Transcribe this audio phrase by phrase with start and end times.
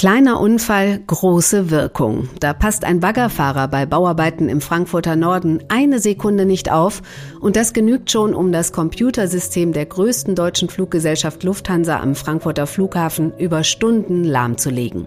[0.00, 2.28] Kleiner Unfall, große Wirkung.
[2.38, 7.02] Da passt ein Baggerfahrer bei Bauarbeiten im Frankfurter Norden eine Sekunde nicht auf
[7.40, 13.32] und das genügt schon, um das Computersystem der größten deutschen Fluggesellschaft Lufthansa am Frankfurter Flughafen
[13.38, 15.06] über Stunden lahmzulegen.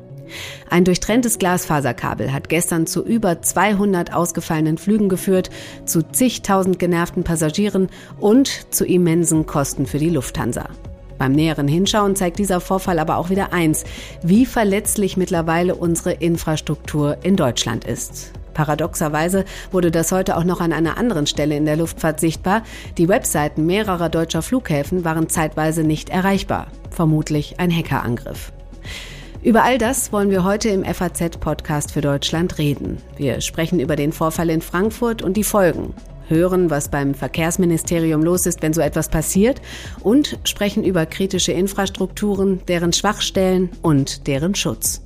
[0.69, 5.49] Ein durchtrenntes Glasfaserkabel hat gestern zu über 200 ausgefallenen Flügen geführt,
[5.85, 10.69] zu zigtausend genervten Passagieren und zu immensen Kosten für die Lufthansa.
[11.17, 13.83] Beim näheren Hinschauen zeigt dieser Vorfall aber auch wieder eins,
[14.23, 18.33] wie verletzlich mittlerweile unsere Infrastruktur in Deutschland ist.
[18.53, 22.63] Paradoxerweise wurde das heute auch noch an einer anderen Stelle in der Luftfahrt sichtbar.
[22.97, 26.67] Die Webseiten mehrerer deutscher Flughäfen waren zeitweise nicht erreichbar.
[26.91, 28.52] Vermutlich ein Hackerangriff.
[29.43, 32.99] Über all das wollen wir heute im FAZ-Podcast für Deutschland reden.
[33.17, 35.93] Wir sprechen über den Vorfall in Frankfurt und die Folgen
[36.29, 39.61] hören, was beim Verkehrsministerium los ist, wenn so etwas passiert
[39.99, 45.01] und sprechen über kritische Infrastrukturen, deren Schwachstellen und deren Schutz.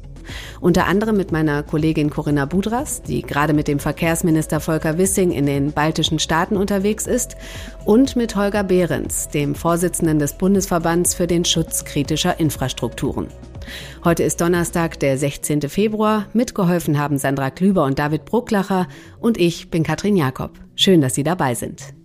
[0.62, 5.48] Unter anderem mit meiner Kollegin Corinna Budras, die gerade mit dem Verkehrsminister Volker Wissing in
[5.48, 7.38] den baltischen Staaten unterwegs ist,
[7.86, 13.30] und mit Holger Behrens, dem Vorsitzenden des Bundesverbands für den Schutz kritischer Infrastrukturen.
[14.04, 15.62] Heute ist Donnerstag, der 16.
[15.70, 16.28] Februar.
[16.34, 18.88] Mitgeholfen haben Sandra Klüber und David Brucklacher
[19.20, 20.52] und ich bin Katrin Jakob.
[20.76, 21.97] Schön, dass Sie dabei sind.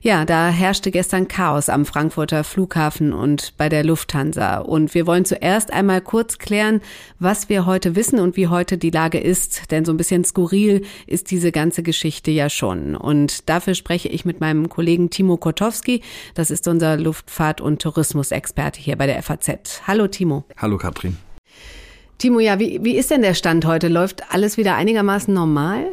[0.00, 4.58] Ja, da herrschte gestern Chaos am Frankfurter Flughafen und bei der Lufthansa.
[4.58, 6.80] Und wir wollen zuerst einmal kurz klären,
[7.18, 9.70] was wir heute wissen und wie heute die Lage ist.
[9.70, 12.96] Denn so ein bisschen skurril ist diese ganze Geschichte ja schon.
[12.96, 16.02] Und dafür spreche ich mit meinem Kollegen Timo Kotowski.
[16.34, 19.82] Das ist unser Luftfahrt- und Tourismusexperte hier bei der FAZ.
[19.86, 20.44] Hallo Timo.
[20.56, 21.16] Hallo Katrin.
[22.22, 23.88] Timo, ja, wie, wie ist denn der Stand heute?
[23.88, 25.88] Läuft alles wieder einigermaßen normal?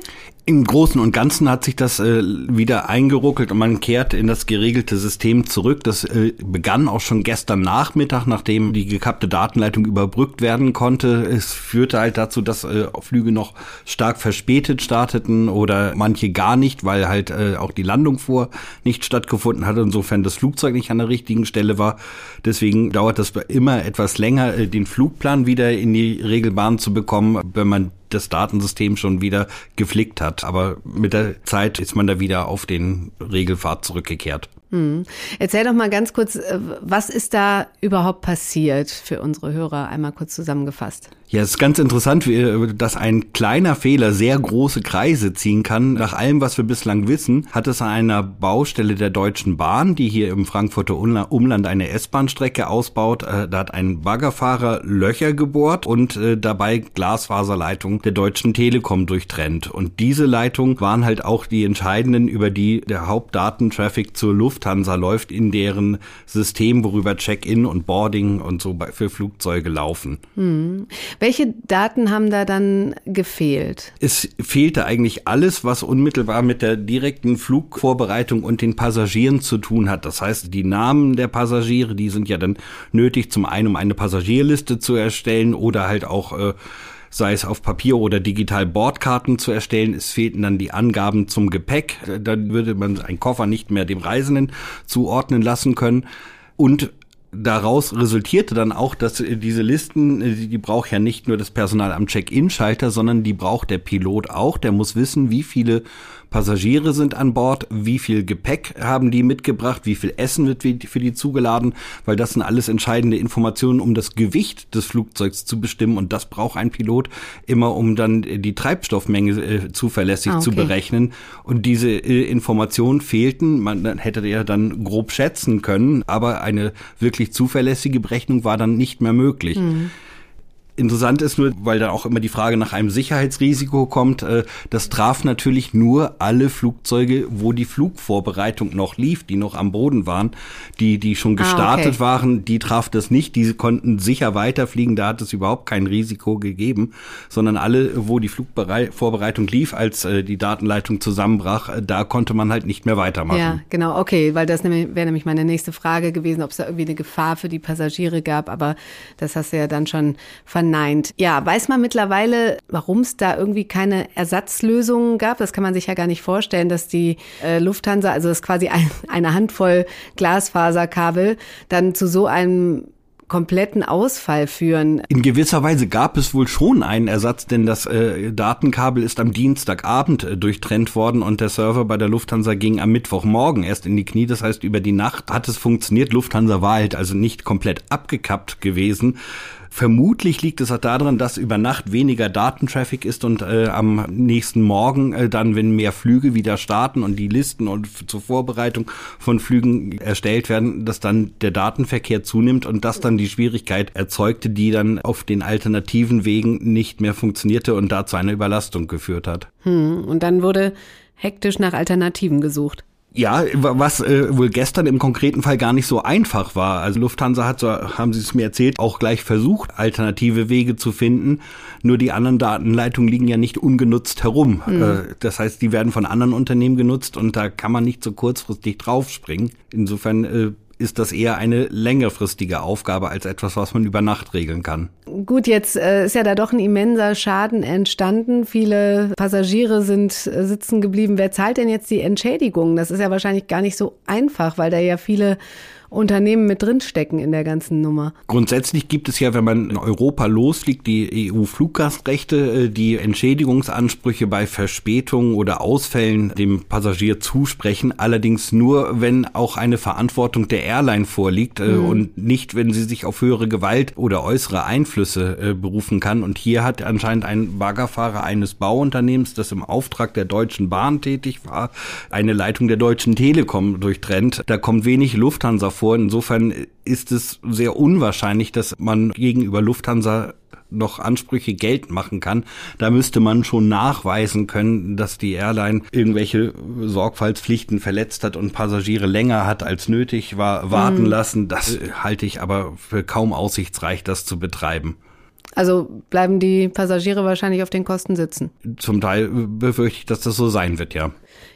[0.50, 4.48] Im Großen und Ganzen hat sich das äh, wieder eingeruckelt und man kehrt in das
[4.48, 5.83] geregelte System zurück.
[5.83, 11.21] Das äh, begann auch schon gestern Nachmittag, nachdem die gekappte Datenleitung überbrückt werden konnte.
[11.21, 13.54] Es führte halt dazu, dass äh, Flüge noch
[13.86, 18.49] stark verspätet starteten oder manche gar nicht, weil halt äh, auch die Landung vor
[18.83, 21.98] nicht stattgefunden hat, insofern das Flugzeug nicht an der richtigen Stelle war.
[22.43, 27.39] Deswegen dauert das immer etwas länger, äh, den Flugplan wieder in die Regelbahn zu bekommen,
[27.54, 30.43] wenn man das Datensystem schon wieder geflickt hat.
[30.43, 34.49] Aber mit der Zeit ist man da wieder auf den Regelpfad zurückgekehrt.
[34.71, 35.03] Hm.
[35.39, 39.87] Erzähl doch mal ganz kurz, äh, was ist da überhaupt passiert für unsere Hörer?
[39.87, 41.09] Einmal kurz zusammengefasst.
[41.31, 42.27] Ja, es ist ganz interessant,
[42.75, 45.93] dass ein kleiner Fehler sehr große Kreise ziehen kann.
[45.93, 50.09] Nach allem, was wir bislang wissen, hat es an einer Baustelle der Deutschen Bahn, die
[50.09, 56.15] hier im Frankfurter Umland eine S-Bahn-Strecke ausbaut, äh, da hat ein Baggerfahrer Löcher gebohrt und
[56.15, 59.69] äh, dabei Glasfaserleitungen der Deutschen Telekom durchtrennt.
[59.69, 65.31] Und diese Leitungen waren halt auch die entscheidenden, über die der Hauptdatentraffic zur Lufthansa läuft,
[65.31, 70.20] in deren System, worüber Check-in und Boarding und so für Flugzeuge laufen.
[70.36, 70.87] Hm.
[71.20, 73.93] Welche Daten haben da dann gefehlt?
[73.99, 79.89] Es fehlte eigentlich alles, was unmittelbar mit der direkten Flugvorbereitung und den Passagieren zu tun
[79.89, 80.05] hat.
[80.05, 82.58] Das heißt, die Namen der Passagiere, die sind ja dann
[82.92, 86.53] nötig, zum einen, um eine Passagierliste zu erstellen oder halt auch äh,
[87.09, 89.93] sei es auf Papier oder digital Bordkarten zu erstellen.
[89.93, 91.97] Es fehlten dann die Angaben zum Gepäck.
[92.21, 94.52] Dann würde man einen Koffer nicht mehr dem Reisenden
[94.86, 96.05] zuordnen lassen können.
[96.55, 96.92] Und
[97.31, 100.19] daraus resultierte dann auch, dass diese Listen,
[100.49, 104.58] die braucht ja nicht nur das Personal am Check-in-Schalter, sondern die braucht der Pilot auch.
[104.58, 105.83] Der muss wissen, wie viele
[106.30, 111.00] Passagiere sind an Bord, wie viel Gepäck haben die mitgebracht, wie viel Essen wird für
[111.00, 111.73] die zugeladen,
[112.06, 115.98] weil das sind alles entscheidende Informationen, um das Gewicht des Flugzeugs zu bestimmen.
[115.98, 117.10] Und das braucht ein Pilot
[117.48, 120.44] immer, um dann die Treibstoffmenge äh, zuverlässig ah, okay.
[120.44, 121.14] zu berechnen.
[121.44, 127.34] Und diese äh, Informationen fehlten, man hätte ja dann grob schätzen können, aber eine wirklich
[127.34, 129.57] zuverlässige Berechnung war dann nicht mehr möglich.
[129.57, 129.90] Mhm.
[130.80, 134.88] Interessant ist nur, weil da auch immer die Frage nach einem Sicherheitsrisiko kommt, äh, das
[134.88, 140.31] traf natürlich nur alle Flugzeuge, wo die Flugvorbereitung noch lief, die noch am Boden waren,
[140.80, 142.00] die, die schon gestartet ah, okay.
[142.00, 146.40] waren, die traf das nicht, diese konnten sicher weiterfliegen, da hat es überhaupt kein Risiko
[146.40, 146.94] gegeben,
[147.28, 152.54] sondern alle, wo die Flugvorbereitung lief, als äh, die Datenleitung zusammenbrach, äh, da konnte man
[152.54, 153.40] halt nicht mehr weitermachen.
[153.40, 156.86] Ja, genau, okay, weil das wäre nämlich meine nächste Frage gewesen, ob es da irgendwie
[156.86, 158.78] eine Gefahr für die Passagiere gab, aber
[159.18, 160.16] das hast du ja dann schon
[160.46, 161.13] verneint verneint.
[161.18, 165.38] Ja, weiß man mittlerweile, warum es da irgendwie keine Ersatzlösungen gab?
[165.38, 168.69] Das kann man sich ja gar nicht vorstellen, dass die äh, Lufthansa, also das quasi
[168.69, 169.86] ein, eine Handvoll
[170.16, 171.38] Glasfaserkabel,
[171.69, 172.86] dann zu so einem
[173.27, 175.04] kompletten Ausfall führen.
[175.07, 179.31] In gewisser Weise gab es wohl schon einen Ersatz, denn das äh, Datenkabel ist am
[179.33, 183.95] Dienstagabend äh, durchtrennt worden und der Server bei der Lufthansa ging am Mittwochmorgen erst in
[183.95, 184.25] die Knie.
[184.25, 186.12] Das heißt, über die Nacht hat es funktioniert.
[186.12, 189.19] Lufthansa war halt also nicht komplett abgekappt gewesen.
[189.69, 194.62] Vermutlich liegt es auch daran, dass über Nacht weniger Datentraffic ist und äh, am nächsten
[194.62, 198.89] Morgen äh, dann, wenn mehr Flüge wieder starten und die Listen und zur Vorbereitung
[199.19, 204.50] von Flügen erstellt werden, dass dann der Datenverkehr zunimmt und das dann die Schwierigkeit erzeugte,
[204.50, 209.48] die dann auf den alternativen Wegen nicht mehr funktionierte und dazu eine Überlastung geführt hat.
[209.63, 210.74] Hm, und dann wurde
[211.15, 212.83] hektisch nach Alternativen gesucht.
[213.12, 216.82] Ja, was äh, wohl gestern im konkreten Fall gar nicht so einfach war.
[216.82, 220.92] Also Lufthansa hat, so haben Sie es mir erzählt, auch gleich versucht, alternative Wege zu
[220.92, 221.40] finden.
[221.82, 224.62] Nur die anderen Datenleitungen liegen ja nicht ungenutzt herum.
[224.68, 224.82] Mhm.
[224.82, 228.12] Äh, das heißt, die werden von anderen Unternehmen genutzt und da kann man nicht so
[228.12, 229.52] kurzfristig draufspringen.
[229.74, 234.64] Insofern äh, ist das eher eine längerfristige Aufgabe als etwas, was man über Nacht regeln
[234.64, 234.90] kann.
[235.26, 238.46] Gut, jetzt äh, ist ja da doch ein immenser Schaden entstanden.
[238.46, 241.18] Viele Passagiere sind äh, sitzen geblieben.
[241.18, 242.78] Wer zahlt denn jetzt die Entschädigung?
[242.78, 245.38] Das ist ja wahrscheinlich gar nicht so einfach, weil da ja viele
[245.89, 248.13] Unternehmen mit drinstecken in der ganzen Nummer.
[248.27, 254.45] Grundsätzlich gibt es ja, wenn man in Europa losfliegt, die EU-Fluggastrechte, äh, die Entschädigungsansprüche bei
[254.45, 257.97] Verspätungen oder Ausfällen dem Passagier zusprechen.
[257.97, 261.86] Allerdings nur, wenn auch eine Verantwortung der Airline vorliegt äh, mhm.
[261.86, 266.24] und nicht, wenn sie sich auf höhere Gewalt oder äußere Einflüsse äh, berufen kann.
[266.24, 271.41] Und hier hat anscheinend ein Baggerfahrer eines Bauunternehmens, das im Auftrag der Deutschen Bahn tätig
[271.45, 271.71] war,
[272.09, 274.44] eine Leitung der Deutschen Telekom durchtrennt.
[274.45, 275.96] Da kommt wenig Lufthansa vor.
[275.96, 276.54] Insofern
[276.86, 280.34] ist es sehr unwahrscheinlich, dass man gegenüber Lufthansa
[280.72, 282.46] noch Ansprüche Geld machen kann.
[282.78, 289.08] Da müsste man schon nachweisen können, dass die Airline irgendwelche Sorgfaltspflichten verletzt hat und Passagiere
[289.08, 291.10] länger hat als nötig war warten mhm.
[291.10, 291.48] lassen.
[291.48, 294.98] Das halte ich aber für kaum aussichtsreich, das zu betreiben.
[295.56, 298.52] Also bleiben die Passagiere wahrscheinlich auf den Kosten sitzen.
[298.78, 301.12] Zum Teil befürchte ich, dass das so sein wird, ja.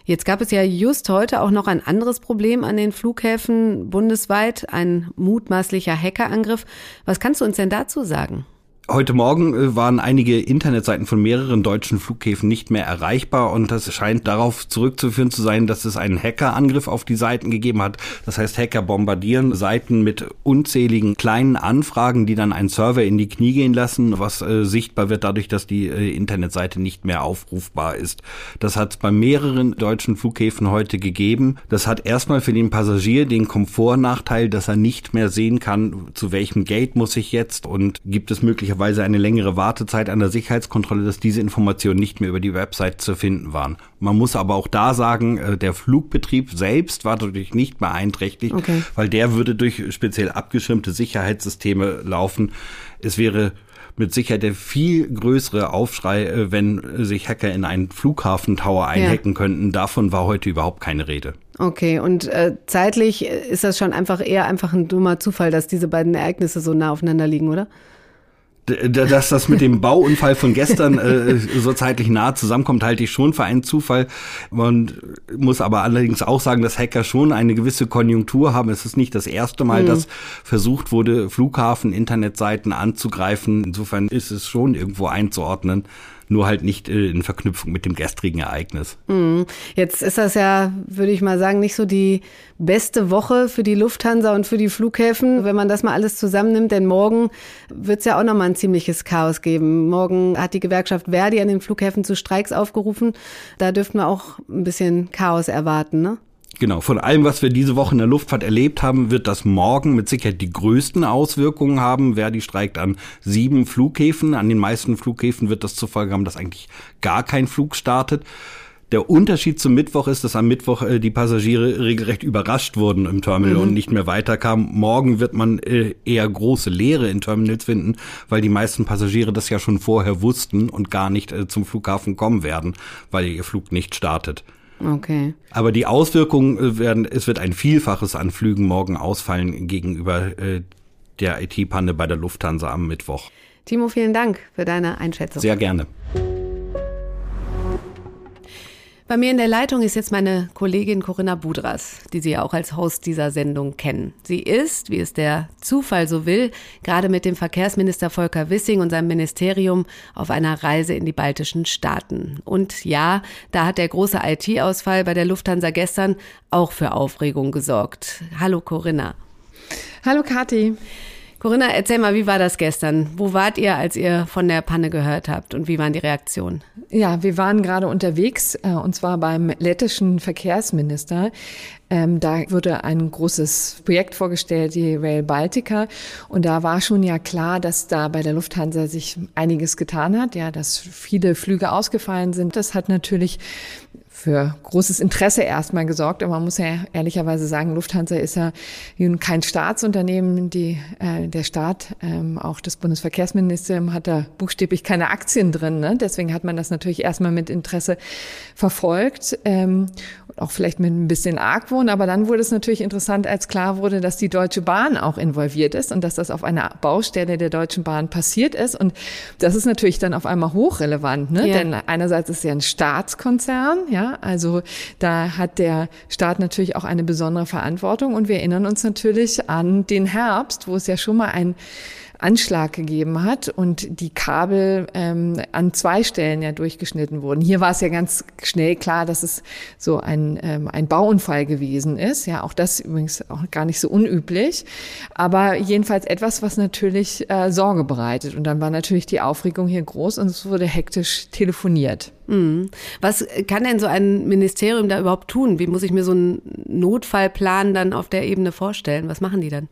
[0.05, 4.71] Jetzt gab es ja just heute auch noch ein anderes Problem an den Flughäfen bundesweit,
[4.73, 6.65] ein mutmaßlicher Hackerangriff.
[7.05, 8.45] Was kannst du uns denn dazu sagen?
[8.91, 13.93] Heute Morgen äh, waren einige Internetseiten von mehreren deutschen Flughäfen nicht mehr erreichbar und das
[13.93, 17.95] scheint darauf zurückzuführen zu sein, dass es einen Hackerangriff auf die Seiten gegeben hat.
[18.25, 23.29] Das heißt, Hacker bombardieren Seiten mit unzähligen kleinen Anfragen, die dann einen Server in die
[23.29, 27.95] Knie gehen lassen, was äh, sichtbar wird dadurch, dass die äh, Internetseite nicht mehr aufrufbar
[27.95, 28.21] ist.
[28.59, 31.55] Das hat es bei mehreren deutschen Flughäfen heute gegeben.
[31.69, 36.33] Das hat erstmal für den Passagier den Komfortnachteil, dass er nicht mehr sehen kann, zu
[36.33, 40.29] welchem Gate muss ich jetzt und gibt es möglicherweise möglicherweise eine längere Wartezeit an der
[40.29, 43.77] Sicherheitskontrolle, dass diese Informationen nicht mehr über die Website zu finden waren.
[43.99, 48.81] Man muss aber auch da sagen, äh, der Flugbetrieb selbst war dadurch nicht beeinträchtigt, okay.
[48.95, 52.51] weil der würde durch speziell abgeschirmte Sicherheitssysteme laufen.
[52.99, 53.51] Es wäre
[53.95, 59.37] mit Sicherheit der viel größere Aufschrei, äh, wenn sich Hacker in einen Flughafentower einhacken ja.
[59.37, 59.71] könnten.
[59.71, 61.33] Davon war heute überhaupt keine Rede.
[61.59, 65.87] Okay, und äh, zeitlich ist das schon einfach eher einfach ein dummer Zufall, dass diese
[65.87, 67.67] beiden Ereignisse so nah aufeinander liegen, oder?
[68.65, 73.33] Dass das mit dem Bauunfall von gestern äh, so zeitlich nah zusammenkommt, halte ich schon
[73.33, 74.07] für einen Zufall.
[74.51, 74.93] Man
[75.35, 78.69] muss aber allerdings auch sagen, dass Hacker schon eine gewisse Konjunktur haben.
[78.69, 79.87] Es ist nicht das erste Mal, mhm.
[79.87, 80.07] dass
[80.43, 83.65] versucht wurde, Flughafen, Internetseiten anzugreifen.
[83.65, 85.83] Insofern ist es schon irgendwo einzuordnen
[86.27, 88.97] nur halt nicht äh, in Verknüpfung mit dem gestrigen Ereignis.
[89.07, 89.45] Mhm.
[89.75, 92.21] Jetzt ist das ja, würde ich mal sagen, nicht so die
[92.57, 96.71] beste Woche für die Lufthansa und für die Flughäfen, wenn man das mal alles zusammennimmt,
[96.71, 97.29] denn morgen
[97.69, 99.89] wird es ja auch nochmal ein ziemliches Chaos geben.
[99.89, 103.13] Morgen hat die Gewerkschaft Verdi an den Flughäfen zu Streiks aufgerufen.
[103.57, 106.17] Da dürften wir auch ein bisschen Chaos erwarten, ne?
[106.59, 109.95] Genau, von allem, was wir diese Woche in der Luftfahrt erlebt haben, wird das morgen
[109.95, 112.15] mit Sicherheit die größten Auswirkungen haben.
[112.15, 114.35] Verdi streikt an sieben Flughäfen.
[114.35, 116.69] An den meisten Flughäfen wird das zur Folge haben, dass eigentlich
[117.01, 118.23] gar kein Flug startet.
[118.93, 123.23] Der Unterschied zum Mittwoch ist, dass am Mittwoch äh, die Passagiere regelrecht überrascht wurden im
[123.23, 123.61] Terminal mhm.
[123.61, 124.69] und nicht mehr weiterkamen.
[124.71, 127.95] Morgen wird man äh, eher große Leere in Terminals finden,
[128.29, 132.15] weil die meisten Passagiere das ja schon vorher wussten und gar nicht äh, zum Flughafen
[132.15, 132.75] kommen werden,
[133.09, 134.43] weil ihr Flug nicht startet.
[134.85, 135.33] Okay.
[135.51, 140.61] Aber die Auswirkungen äh, werden, es wird ein Vielfaches an Flügen morgen ausfallen gegenüber äh,
[141.19, 143.29] der IT-Panne bei der Lufthansa am Mittwoch.
[143.65, 145.41] Timo, vielen Dank für deine Einschätzung.
[145.41, 145.87] Sehr gerne.
[149.13, 152.55] Bei mir in der Leitung ist jetzt meine Kollegin Corinna Budras, die Sie ja auch
[152.55, 154.15] als Host dieser Sendung kennen.
[154.23, 156.49] Sie ist, wie es der Zufall so will,
[156.81, 161.67] gerade mit dem Verkehrsminister Volker Wissing und seinem Ministerium auf einer Reise in die baltischen
[161.67, 162.39] Staaten.
[162.43, 166.15] Und ja, da hat der große IT-Ausfall bei der Lufthansa gestern
[166.49, 168.23] auch für Aufregung gesorgt.
[168.39, 169.13] Hallo Corinna.
[170.03, 170.75] Hallo Kathi.
[171.43, 173.09] Corinna, erzähl mal, wie war das gestern?
[173.17, 176.63] Wo wart ihr, als ihr von der Panne gehört habt und wie waren die Reaktionen?
[176.89, 181.31] Ja, wir waren gerade unterwegs äh, und zwar beim lettischen Verkehrsminister.
[181.89, 185.89] Ähm, da wurde ein großes Projekt vorgestellt, die Rail Baltica.
[186.29, 190.35] Und da war schon ja klar, dass da bei der Lufthansa sich einiges getan hat,
[190.35, 192.55] ja, dass viele Flüge ausgefallen sind.
[192.55, 193.37] Das hat natürlich
[194.23, 196.23] für großes Interesse erstmal gesorgt.
[196.23, 198.53] Aber man muss ja ehrlicherweise sagen, Lufthansa ist ja
[199.19, 200.49] kein Staatsunternehmen.
[200.49, 205.81] Die, äh, der Staat, ähm, auch das Bundesverkehrsministerium, hat da buchstäblich keine Aktien drin.
[205.81, 205.97] Ne?
[205.99, 207.97] Deswegen hat man das natürlich erstmal mit Interesse
[208.55, 209.37] verfolgt.
[209.43, 209.87] Ähm,
[210.37, 214.01] auch vielleicht mit ein bisschen Argwohn, aber dann wurde es natürlich interessant, als klar wurde,
[214.01, 217.83] dass die Deutsche Bahn auch involviert ist und dass das auf einer Baustelle der Deutschen
[217.83, 218.75] Bahn passiert ist.
[218.75, 218.93] Und
[219.39, 221.47] das ist natürlich dann auf einmal hochrelevant, ne?
[221.47, 221.53] Ja.
[221.53, 224.61] denn einerseits ist es ja ein Staatskonzern, ja, also
[224.99, 228.13] da hat der Staat natürlich auch eine besondere Verantwortung.
[228.13, 231.55] Und wir erinnern uns natürlich an den Herbst, wo es ja schon mal ein
[232.23, 237.41] Anschlag gegeben hat und die Kabel ähm, an zwei Stellen ja durchgeschnitten wurden.
[237.41, 239.43] Hier war es ja ganz schnell klar, dass es
[239.77, 242.25] so ein, ähm, ein Bauunfall gewesen ist.
[242.25, 244.63] Ja, auch das übrigens auch gar nicht so unüblich.
[245.13, 248.35] Aber jedenfalls etwas, was natürlich äh, Sorge bereitet.
[248.35, 252.13] Und dann war natürlich die Aufregung hier groß und es wurde hektisch telefoniert.
[252.27, 252.69] Mhm.
[253.01, 255.59] Was kann denn so ein Ministerium da überhaupt tun?
[255.59, 259.09] Wie muss ich mir so einen Notfallplan dann auf der Ebene vorstellen?
[259.09, 259.67] Was machen die dann?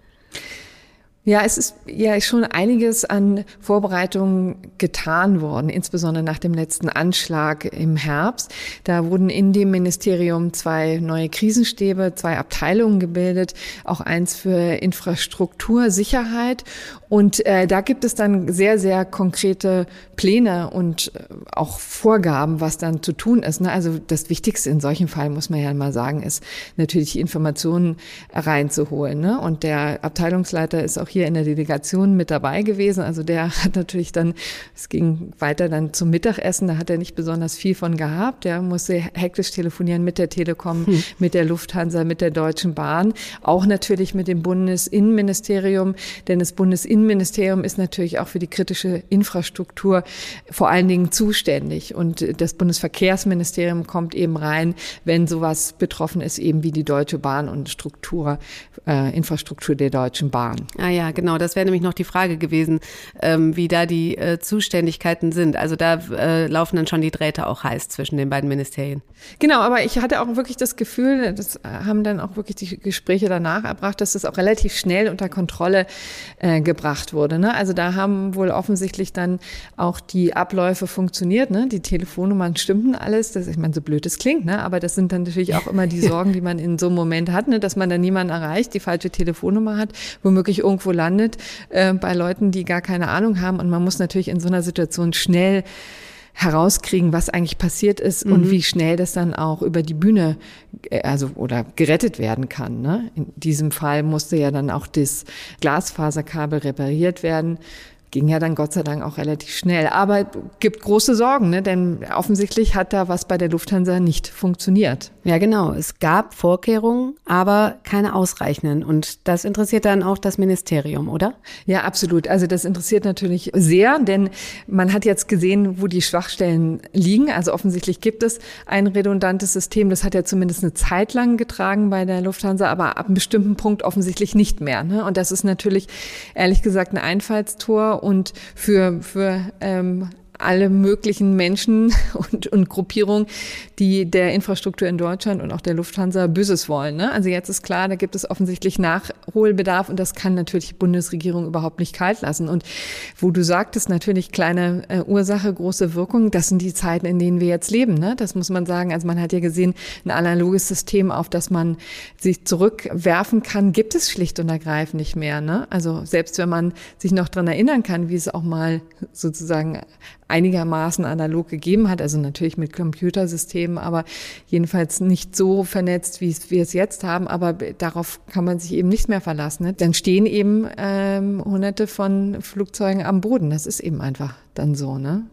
[1.23, 7.65] Ja, es ist ja schon einiges an Vorbereitungen getan worden, insbesondere nach dem letzten Anschlag
[7.65, 8.51] im Herbst.
[8.85, 15.91] Da wurden in dem Ministerium zwei neue Krisenstäbe, zwei Abteilungen gebildet, auch eins für Infrastruktur,
[15.91, 16.63] Sicherheit.
[17.07, 19.85] Und äh, da gibt es dann sehr, sehr konkrete
[20.15, 21.19] Pläne und äh,
[21.51, 23.61] auch Vorgaben, was dann zu tun ist.
[23.61, 23.71] Ne?
[23.71, 26.41] Also das Wichtigste in solchen Fällen, muss man ja mal sagen, ist
[26.77, 27.97] natürlich Informationen
[28.33, 29.19] reinzuholen.
[29.19, 29.39] Ne?
[29.39, 33.03] Und der Abteilungsleiter ist auch hier in der Delegation mit dabei gewesen.
[33.03, 34.33] Also der hat natürlich dann,
[34.75, 38.45] es ging weiter dann zum Mittagessen, da hat er nicht besonders viel von gehabt.
[38.45, 41.03] Der musste hektisch telefonieren mit der Telekom, hm.
[41.19, 45.95] mit der Lufthansa, mit der Deutschen Bahn, auch natürlich mit dem Bundesinnenministerium,
[46.27, 50.03] denn das Bundesinnenministerium ist natürlich auch für die kritische Infrastruktur
[50.49, 51.95] vor allen Dingen zuständig.
[51.95, 54.75] Und das Bundesverkehrsministerium kommt eben rein,
[55.05, 58.39] wenn sowas betroffen ist, eben wie die Deutsche Bahn und Struktur,
[58.87, 60.67] äh, Infrastruktur der Deutschen Bahn.
[60.77, 61.39] Ah ja, genau.
[61.39, 62.79] Das wäre nämlich noch die Frage gewesen,
[63.23, 65.55] ähm, wie da die äh, Zuständigkeiten sind.
[65.55, 69.01] Also da äh, laufen dann schon die Drähte auch heiß zwischen den beiden Ministerien.
[69.39, 73.29] Genau, aber ich hatte auch wirklich das Gefühl, das haben dann auch wirklich die Gespräche
[73.29, 75.87] danach erbracht, dass das auch relativ schnell unter Kontrolle
[76.39, 77.39] äh, gebracht wurde.
[77.39, 77.53] Ne?
[77.53, 79.39] Also da haben wohl offensichtlich dann
[79.77, 81.51] auch die Abläufe funktioniert.
[81.51, 81.67] Ne?
[81.67, 83.31] Die Telefonnummern stimmten alles.
[83.31, 84.61] Das, ich meine, so blöd es klingt, ne?
[84.61, 87.31] aber das sind dann natürlich auch immer die Sorgen, die man in so einem Moment
[87.31, 87.59] hat, ne?
[87.59, 89.89] dass man dann niemanden erreicht, die falsche Telefonnummer hat,
[90.23, 91.37] womöglich irgendwo landet
[91.69, 93.59] äh, bei Leuten, die gar keine Ahnung haben.
[93.59, 95.63] Und man muss natürlich in so einer Situation schnell
[96.33, 98.33] herauskriegen, was eigentlich passiert ist mhm.
[98.33, 100.37] und wie schnell das dann auch über die Bühne,
[100.89, 102.81] äh, also oder gerettet werden kann.
[102.81, 103.11] Ne?
[103.15, 105.25] In diesem Fall musste ja dann auch das
[105.59, 107.59] Glasfaserkabel repariert werden
[108.11, 109.87] ging ja dann Gott sei Dank auch relativ schnell.
[109.87, 110.25] Aber
[110.59, 111.61] gibt große Sorgen, ne?
[111.61, 115.11] denn offensichtlich hat da was bei der Lufthansa nicht funktioniert.
[115.23, 115.71] Ja, genau.
[115.71, 118.83] Es gab Vorkehrungen, aber keine ausreichenden.
[118.83, 121.33] Und das interessiert dann auch das Ministerium, oder?
[121.65, 122.27] Ja, absolut.
[122.27, 124.29] Also das interessiert natürlich sehr, denn
[124.67, 127.31] man hat jetzt gesehen, wo die Schwachstellen liegen.
[127.31, 129.89] Also offensichtlich gibt es ein redundantes System.
[129.89, 133.55] Das hat ja zumindest eine Zeit lang getragen bei der Lufthansa, aber ab einem bestimmten
[133.55, 134.83] Punkt offensichtlich nicht mehr.
[134.83, 135.05] Ne?
[135.05, 135.87] Und das ist natürlich
[136.33, 140.09] ehrlich gesagt ein Einfallstor und für, für ähm,
[140.43, 143.27] alle möglichen Menschen und, und Gruppierungen,
[143.79, 146.97] die der Infrastruktur in Deutschland und auch der Lufthansa Böses wollen.
[146.97, 147.11] Ne?
[147.11, 151.45] Also jetzt ist klar, da gibt es offensichtlich Nachholbedarf und das kann natürlich die Bundesregierung
[151.47, 152.47] überhaupt nicht kalt lassen.
[152.47, 152.63] Und
[153.17, 157.39] wo du sagtest, natürlich kleine äh, Ursache, große Wirkung, das sind die Zeiten, in denen
[157.39, 157.95] wir jetzt leben.
[157.95, 158.15] Ne?
[158.17, 158.93] Das muss man sagen.
[158.93, 159.73] Also man hat ja gesehen,
[160.05, 161.77] ein analoges System, auf das man
[162.17, 165.41] sich zurückwerfen kann, gibt es schlicht und ergreifend nicht mehr.
[165.41, 165.67] Ne?
[165.69, 168.81] Also selbst wenn man sich noch dran erinnern kann, wie es auch mal
[169.11, 169.79] sozusagen
[170.31, 174.05] einigermaßen analog gegeben hat, also natürlich mit Computersystemen, aber
[174.47, 178.89] jedenfalls nicht so vernetzt, wie wir es jetzt haben, aber darauf kann man sich eben
[178.89, 179.65] nicht mehr verlassen.
[179.65, 179.73] Ne?
[179.73, 183.49] Dann stehen eben ähm, hunderte von Flugzeugen am Boden.
[183.49, 185.25] Das ist eben einfach dann so, ne?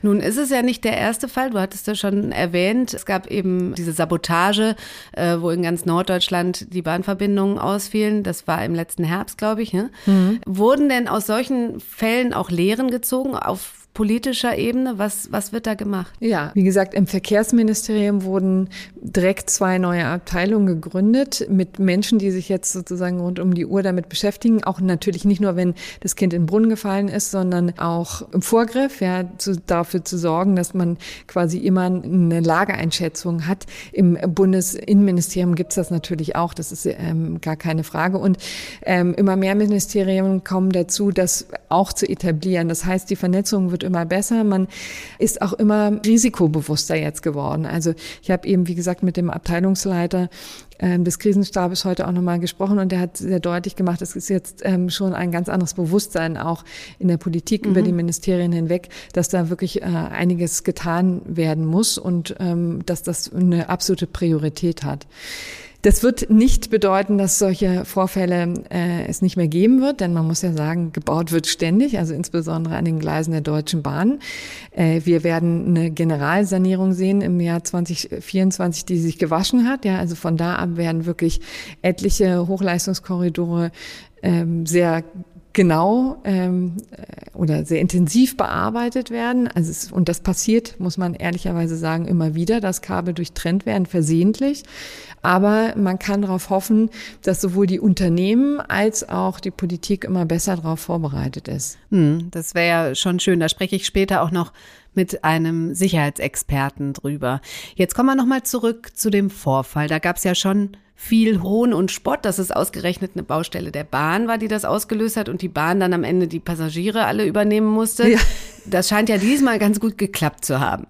[0.00, 1.50] Nun ist es ja nicht der erste Fall.
[1.50, 4.76] Du hattest ja schon erwähnt, es gab eben diese Sabotage,
[5.12, 8.22] äh, wo in ganz Norddeutschland die Bahnverbindungen ausfielen.
[8.22, 9.72] Das war im letzten Herbst, glaube ich.
[9.72, 9.90] Ne?
[10.06, 10.40] Mhm.
[10.46, 14.94] Wurden denn aus solchen Fällen auch Lehren gezogen auf politischer Ebene?
[14.96, 16.12] Was, was wird da gemacht?
[16.20, 22.48] Ja, wie gesagt, im Verkehrsministerium wurden direkt zwei neue Abteilungen gegründet mit Menschen, die sich
[22.48, 24.62] jetzt sozusagen rund um die Uhr damit beschäftigen.
[24.62, 28.42] Auch natürlich nicht nur, wenn das Kind in den Brunnen gefallen ist, sondern auch im
[28.42, 33.66] Vorgriff, ja, zu, dafür zu sorgen, dass man quasi immer eine Lageeinschätzung hat.
[33.92, 38.18] Im Bundesinnenministerium gibt es das natürlich auch, das ist ähm, gar keine Frage.
[38.18, 38.38] Und
[38.82, 42.68] ähm, immer mehr Ministerien kommen dazu, das auch zu etablieren.
[42.68, 44.44] Das heißt, die Vernetzung wird immer besser.
[44.44, 44.68] Man
[45.18, 47.66] ist auch immer risikobewusster jetzt geworden.
[47.66, 50.28] Also ich habe eben, wie gesagt, mit dem Abteilungsleiter
[50.78, 54.30] ähm, des Krisenstabes heute auch nochmal gesprochen und der hat sehr deutlich gemacht, es ist
[54.30, 56.64] jetzt ähm, schon ein ganz anderes Bewusstsein auch
[56.98, 57.72] in der Politik mhm.
[57.72, 63.02] über die Ministerien hinweg, dass da wirklich äh, einiges getan werden muss und ähm, dass
[63.02, 65.06] das eine absolute Priorität hat.
[65.82, 70.26] Das wird nicht bedeuten, dass solche Vorfälle äh, es nicht mehr geben wird, denn man
[70.26, 74.18] muss ja sagen, gebaut wird ständig, also insbesondere an den Gleisen der Deutschen Bahn.
[74.72, 79.86] Äh, wir werden eine Generalsanierung sehen im Jahr 2024, die sich gewaschen hat.
[79.86, 81.40] Ja, also von da ab werden wirklich
[81.80, 83.70] etliche Hochleistungskorridore
[84.22, 85.02] ähm, sehr
[85.52, 89.48] genau ähm, äh, oder sehr intensiv bearbeitet werden.
[89.48, 93.86] Also es, und das passiert, muss man ehrlicherweise sagen, immer wieder, dass Kabel durchtrennt werden,
[93.86, 94.62] versehentlich.
[95.22, 96.90] Aber man kann darauf hoffen,
[97.22, 101.78] dass sowohl die Unternehmen als auch die Politik immer besser darauf vorbereitet ist.
[101.90, 103.40] Hm, das wäre ja schon schön.
[103.40, 104.52] Da spreche ich später auch noch
[104.94, 107.40] mit einem Sicherheitsexperten drüber.
[107.74, 109.88] Jetzt kommen wir nochmal zurück zu dem Vorfall.
[109.88, 113.84] Da gab es ja schon viel Hohn und Spott, dass es ausgerechnet eine Baustelle der
[113.84, 117.24] Bahn war, die das ausgelöst hat und die Bahn dann am Ende die Passagiere alle
[117.24, 118.10] übernehmen musste.
[118.10, 118.18] Ja.
[118.66, 120.86] Das scheint ja diesmal ganz gut geklappt zu haben.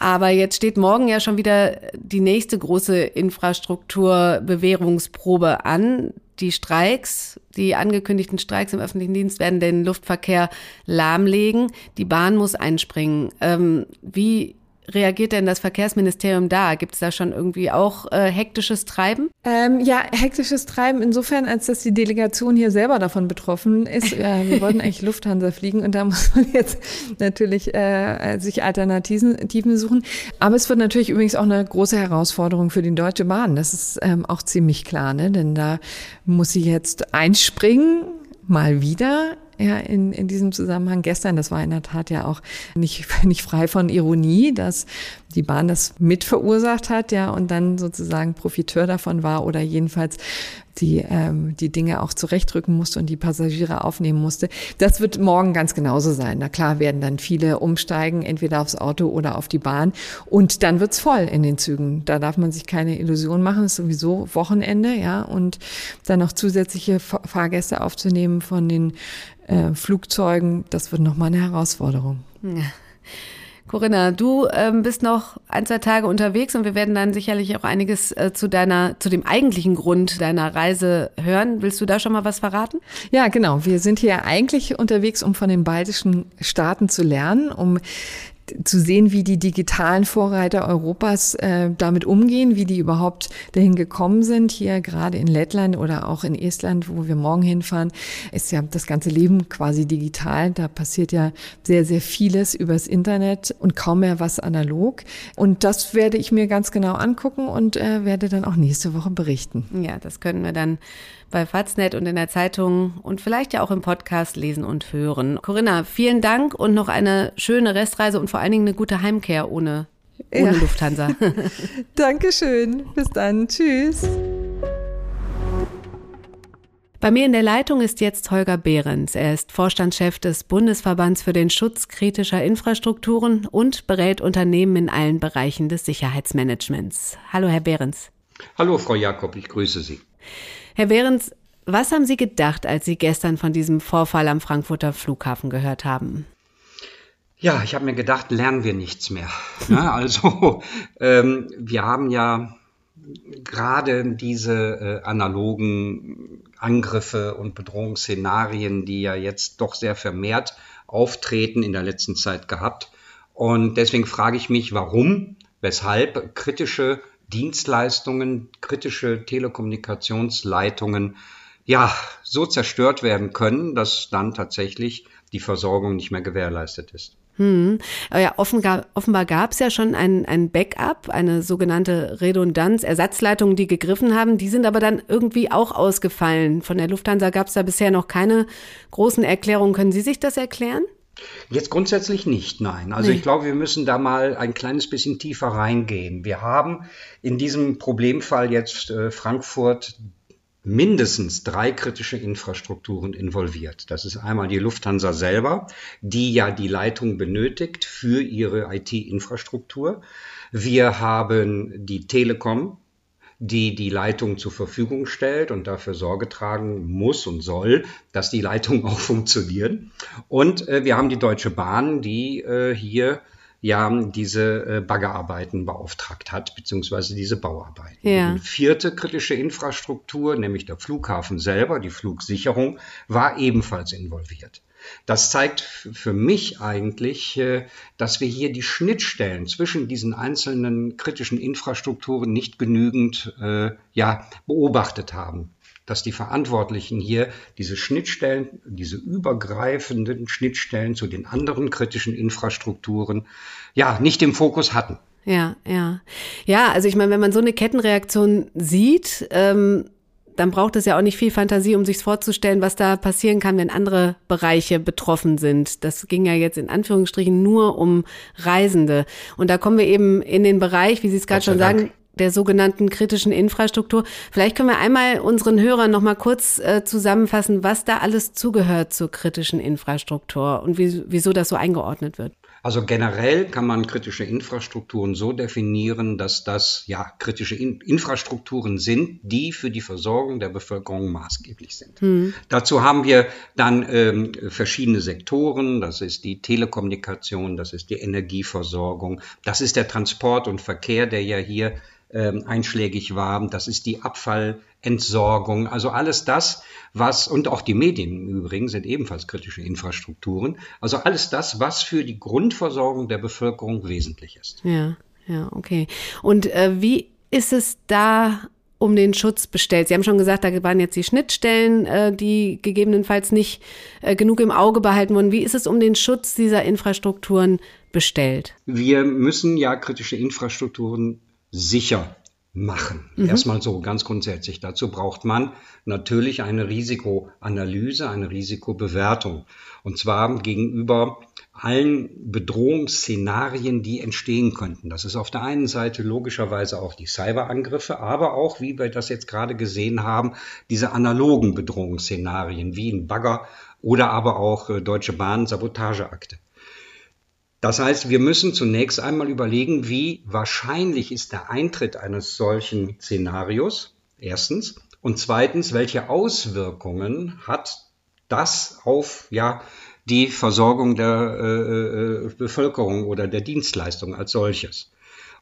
[0.00, 6.12] Aber jetzt steht morgen ja schon wieder die nächste große Infrastrukturbewährungsprobe an.
[6.40, 10.50] Die Streiks, die angekündigten Streiks im öffentlichen Dienst werden den Luftverkehr
[10.84, 11.70] lahmlegen.
[11.96, 13.30] Die Bahn muss einspringen.
[13.40, 14.56] Ähm, wie
[14.92, 16.74] reagiert denn das Verkehrsministerium da?
[16.74, 19.30] Gibt es da schon irgendwie auch äh, hektisches Treiben?
[19.44, 24.14] Ähm, ja, hektisches Treiben insofern, als dass die Delegation hier selber davon betroffen ist.
[24.24, 26.78] Äh, wir wollten eigentlich Lufthansa fliegen und da muss man jetzt
[27.18, 30.04] natürlich äh, sich Alternativen suchen.
[30.38, 33.56] Aber es wird natürlich übrigens auch eine große Herausforderung für die Deutsche Bahn.
[33.56, 35.30] Das ist ähm, auch ziemlich klar, ne?
[35.30, 35.78] denn da
[36.24, 38.04] muss sie jetzt einspringen
[38.46, 42.40] mal wieder ja, in, in diesem Zusammenhang gestern, das war in der Tat ja auch
[42.74, 44.86] nicht, nicht frei von Ironie, dass
[45.34, 50.16] die Bahn das mit verursacht hat, ja, und dann sozusagen Profiteur davon war oder jedenfalls
[50.78, 54.48] die, ähm, die Dinge auch zurechtrücken musste und die Passagiere aufnehmen musste.
[54.78, 56.38] Das wird morgen ganz genauso sein.
[56.38, 59.92] Na klar werden dann viele umsteigen, entweder aufs Auto oder auf die Bahn.
[60.26, 62.04] Und dann wird's voll in den Zügen.
[62.04, 63.64] Da darf man sich keine Illusion machen.
[63.64, 65.22] Es ist sowieso Wochenende, ja.
[65.22, 65.58] Und
[66.06, 68.94] dann noch zusätzliche Fahrgäste aufzunehmen von den
[69.46, 72.20] äh, Flugzeugen, das wird nochmal eine Herausforderung.
[72.42, 72.50] Ja.
[73.66, 77.64] Corinna, du ähm, bist noch ein, zwei Tage unterwegs und wir werden dann sicherlich auch
[77.64, 81.62] einiges äh, zu deiner, zu dem eigentlichen Grund deiner Reise hören.
[81.62, 82.80] Willst du da schon mal was verraten?
[83.10, 83.64] Ja, genau.
[83.64, 87.78] Wir sind hier eigentlich unterwegs, um von den baltischen Staaten zu lernen, um
[88.64, 94.22] zu sehen, wie die digitalen Vorreiter Europas äh, damit umgehen, wie die überhaupt dahin gekommen
[94.22, 94.52] sind.
[94.52, 97.92] Hier gerade in Lettland oder auch in Estland, wo wir morgen hinfahren,
[98.32, 100.50] ist ja das ganze Leben quasi digital.
[100.50, 105.04] Da passiert ja sehr, sehr vieles übers Internet und kaum mehr was analog.
[105.36, 109.10] Und das werde ich mir ganz genau angucken und äh, werde dann auch nächste Woche
[109.10, 109.64] berichten.
[109.82, 110.78] Ja, das können wir dann
[111.30, 115.38] bei Faznet und in der Zeitung und vielleicht ja auch im Podcast lesen und hören.
[115.42, 119.50] Corinna, vielen Dank und noch eine schöne Restreise und vor allen Dingen eine gute Heimkehr
[119.50, 119.86] ohne,
[120.32, 120.58] ohne ja.
[120.58, 121.10] Lufthansa.
[121.94, 122.84] Dankeschön.
[122.94, 123.48] Bis dann.
[123.48, 124.08] Tschüss.
[127.04, 129.14] Bei mir in der Leitung ist jetzt Holger Behrens.
[129.14, 135.20] Er ist Vorstandschef des Bundesverbands für den Schutz kritischer Infrastrukturen und berät Unternehmen in allen
[135.20, 137.18] Bereichen des Sicherheitsmanagements.
[137.30, 138.10] Hallo, Herr Behrens.
[138.56, 140.00] Hallo, Frau Jakob, ich grüße Sie.
[140.76, 141.30] Herr Behrens,
[141.66, 146.26] was haben Sie gedacht, als Sie gestern von diesem Vorfall am Frankfurter Flughafen gehört haben?
[147.38, 149.28] Ja, ich habe mir gedacht, lernen wir nichts mehr.
[149.68, 150.62] Ja, also
[150.98, 152.56] ähm, wir haben ja
[153.44, 160.56] gerade diese äh, analogen Angriffe und Bedrohungsszenarien, die ja jetzt doch sehr vermehrt
[160.88, 162.90] auftreten in der letzten Zeit gehabt.
[163.32, 171.16] Und deswegen frage ich mich, warum, weshalb kritische Dienstleistungen, kritische Telekommunikationsleitungen
[171.64, 177.16] ja so zerstört werden können, dass dann tatsächlich die Versorgung nicht mehr gewährleistet ist.
[177.36, 177.78] Hm.
[178.12, 183.66] Ja, offenbar, offenbar gab es ja schon ein, ein Backup, eine sogenannte Redundanz, Ersatzleitungen, die
[183.66, 184.38] gegriffen haben.
[184.38, 186.62] Die sind aber dann irgendwie auch ausgefallen.
[186.62, 188.46] Von der Lufthansa gab es da bisher noch keine
[188.92, 189.74] großen Erklärungen.
[189.74, 190.84] Können Sie sich das erklären?
[191.50, 192.92] Jetzt grundsätzlich nicht, nein.
[192.92, 193.16] Also nee.
[193.16, 196.24] ich glaube, wir müssen da mal ein kleines bisschen tiefer reingehen.
[196.24, 196.84] Wir haben
[197.22, 199.98] in diesem Problemfall jetzt äh, Frankfurt
[200.64, 203.90] mindestens drei kritische Infrastrukturen involviert.
[203.90, 205.66] Das ist einmal die Lufthansa selber,
[206.00, 210.00] die ja die Leitung benötigt für ihre IT-Infrastruktur.
[210.50, 212.78] Wir haben die Telekom,
[213.46, 218.40] die die Leitung zur Verfügung stellt und dafür Sorge tragen muss und soll, dass die
[218.40, 219.92] Leitungen auch funktionieren.
[220.28, 223.20] Und äh, wir haben die Deutsche Bahn, die äh, hier
[223.60, 228.06] ja diese äh, Baggerarbeiten beauftragt hat, beziehungsweise diese Bauarbeiten.
[228.06, 228.34] Ja.
[228.34, 232.78] Die vierte kritische Infrastruktur, nämlich der Flughafen selber, die Flugsicherung,
[233.08, 234.60] war ebenfalls involviert.
[235.06, 237.66] Das zeigt für mich eigentlich, äh,
[237.96, 245.12] dass wir hier die Schnittstellen zwischen diesen einzelnen kritischen Infrastrukturen nicht genügend äh, ja, beobachtet
[245.12, 245.50] haben
[245.86, 253.26] dass die Verantwortlichen hier diese Schnittstellen, diese übergreifenden Schnittstellen zu den anderen kritischen Infrastrukturen,
[253.74, 254.98] ja, nicht im Fokus hatten.
[255.24, 256.00] Ja, ja.
[256.44, 259.90] Ja, also ich meine, wenn man so eine Kettenreaktion sieht, ähm,
[260.36, 263.56] dann braucht es ja auch nicht viel Fantasie, um sich vorzustellen, was da passieren kann,
[263.56, 265.84] wenn andere Bereiche betroffen sind.
[265.84, 268.04] Das ging ja jetzt in Anführungsstrichen nur um
[268.36, 269.06] Reisende.
[269.36, 271.78] Und da kommen wir eben in den Bereich, wie Sie es gerade schon Dank.
[271.78, 274.04] sagen, der sogenannten kritischen Infrastruktur.
[274.30, 278.92] Vielleicht können wir einmal unseren Hörern noch mal kurz äh, zusammenfassen, was da alles zugehört
[278.92, 282.32] zur kritischen Infrastruktur und wie, wieso das so eingeordnet wird.
[282.64, 289.20] Also generell kann man kritische Infrastrukturen so definieren, dass das ja kritische In Infrastrukturen sind,
[289.22, 292.00] die für die Versorgung der Bevölkerung maßgeblich sind.
[292.00, 292.32] Hm.
[292.48, 295.82] Dazu haben wir dann ähm, verschiedene Sektoren.
[295.82, 301.22] Das ist die Telekommunikation, das ist die Energieversorgung, das ist der Transport und Verkehr, der
[301.22, 301.74] ja hier
[302.14, 303.46] ähm, einschlägig war.
[303.46, 304.00] Das ist die
[304.84, 305.66] Abfallentsorgung.
[305.66, 310.58] Also alles das, was, und auch die Medien im Übrigen sind ebenfalls kritische Infrastrukturen.
[310.80, 314.60] Also alles das, was für die Grundversorgung der Bevölkerung wesentlich ist.
[314.64, 315.86] Ja, ja, okay.
[316.22, 318.40] Und äh, wie ist es da
[318.78, 319.88] um den Schutz bestellt?
[319.88, 323.62] Sie haben schon gesagt, da waren jetzt die Schnittstellen, äh, die gegebenenfalls nicht
[324.02, 325.32] äh, genug im Auge behalten wurden.
[325.32, 327.60] Wie ist es um den Schutz dieser Infrastrukturen
[327.92, 328.54] bestellt?
[328.66, 331.20] Wir müssen ja kritische Infrastrukturen
[331.50, 332.16] sicher
[332.54, 333.10] machen.
[333.16, 333.28] Mhm.
[333.28, 334.60] Erstmal so ganz grundsätzlich.
[334.60, 335.52] Dazu braucht man
[335.84, 339.44] natürlich eine Risikoanalyse, eine Risikobewertung.
[339.82, 341.18] Und zwar gegenüber
[341.52, 344.88] allen Bedrohungsszenarien, die entstehen könnten.
[344.88, 349.08] Das ist auf der einen Seite logischerweise auch die Cyberangriffe, aber auch, wie wir das
[349.08, 350.32] jetzt gerade gesehen haben,
[350.70, 353.46] diese analogen Bedrohungsszenarien wie ein Bagger
[353.82, 356.38] oder aber auch äh, Deutsche Bahn Sabotageakte.
[357.64, 363.96] Das heißt, wir müssen zunächst einmal überlegen, wie wahrscheinlich ist der Eintritt eines solchen Szenarios,
[364.18, 367.78] erstens, und zweitens, welche Auswirkungen hat
[368.28, 369.62] das auf ja,
[370.04, 374.92] die Versorgung der äh, äh Bevölkerung oder der Dienstleistung als solches.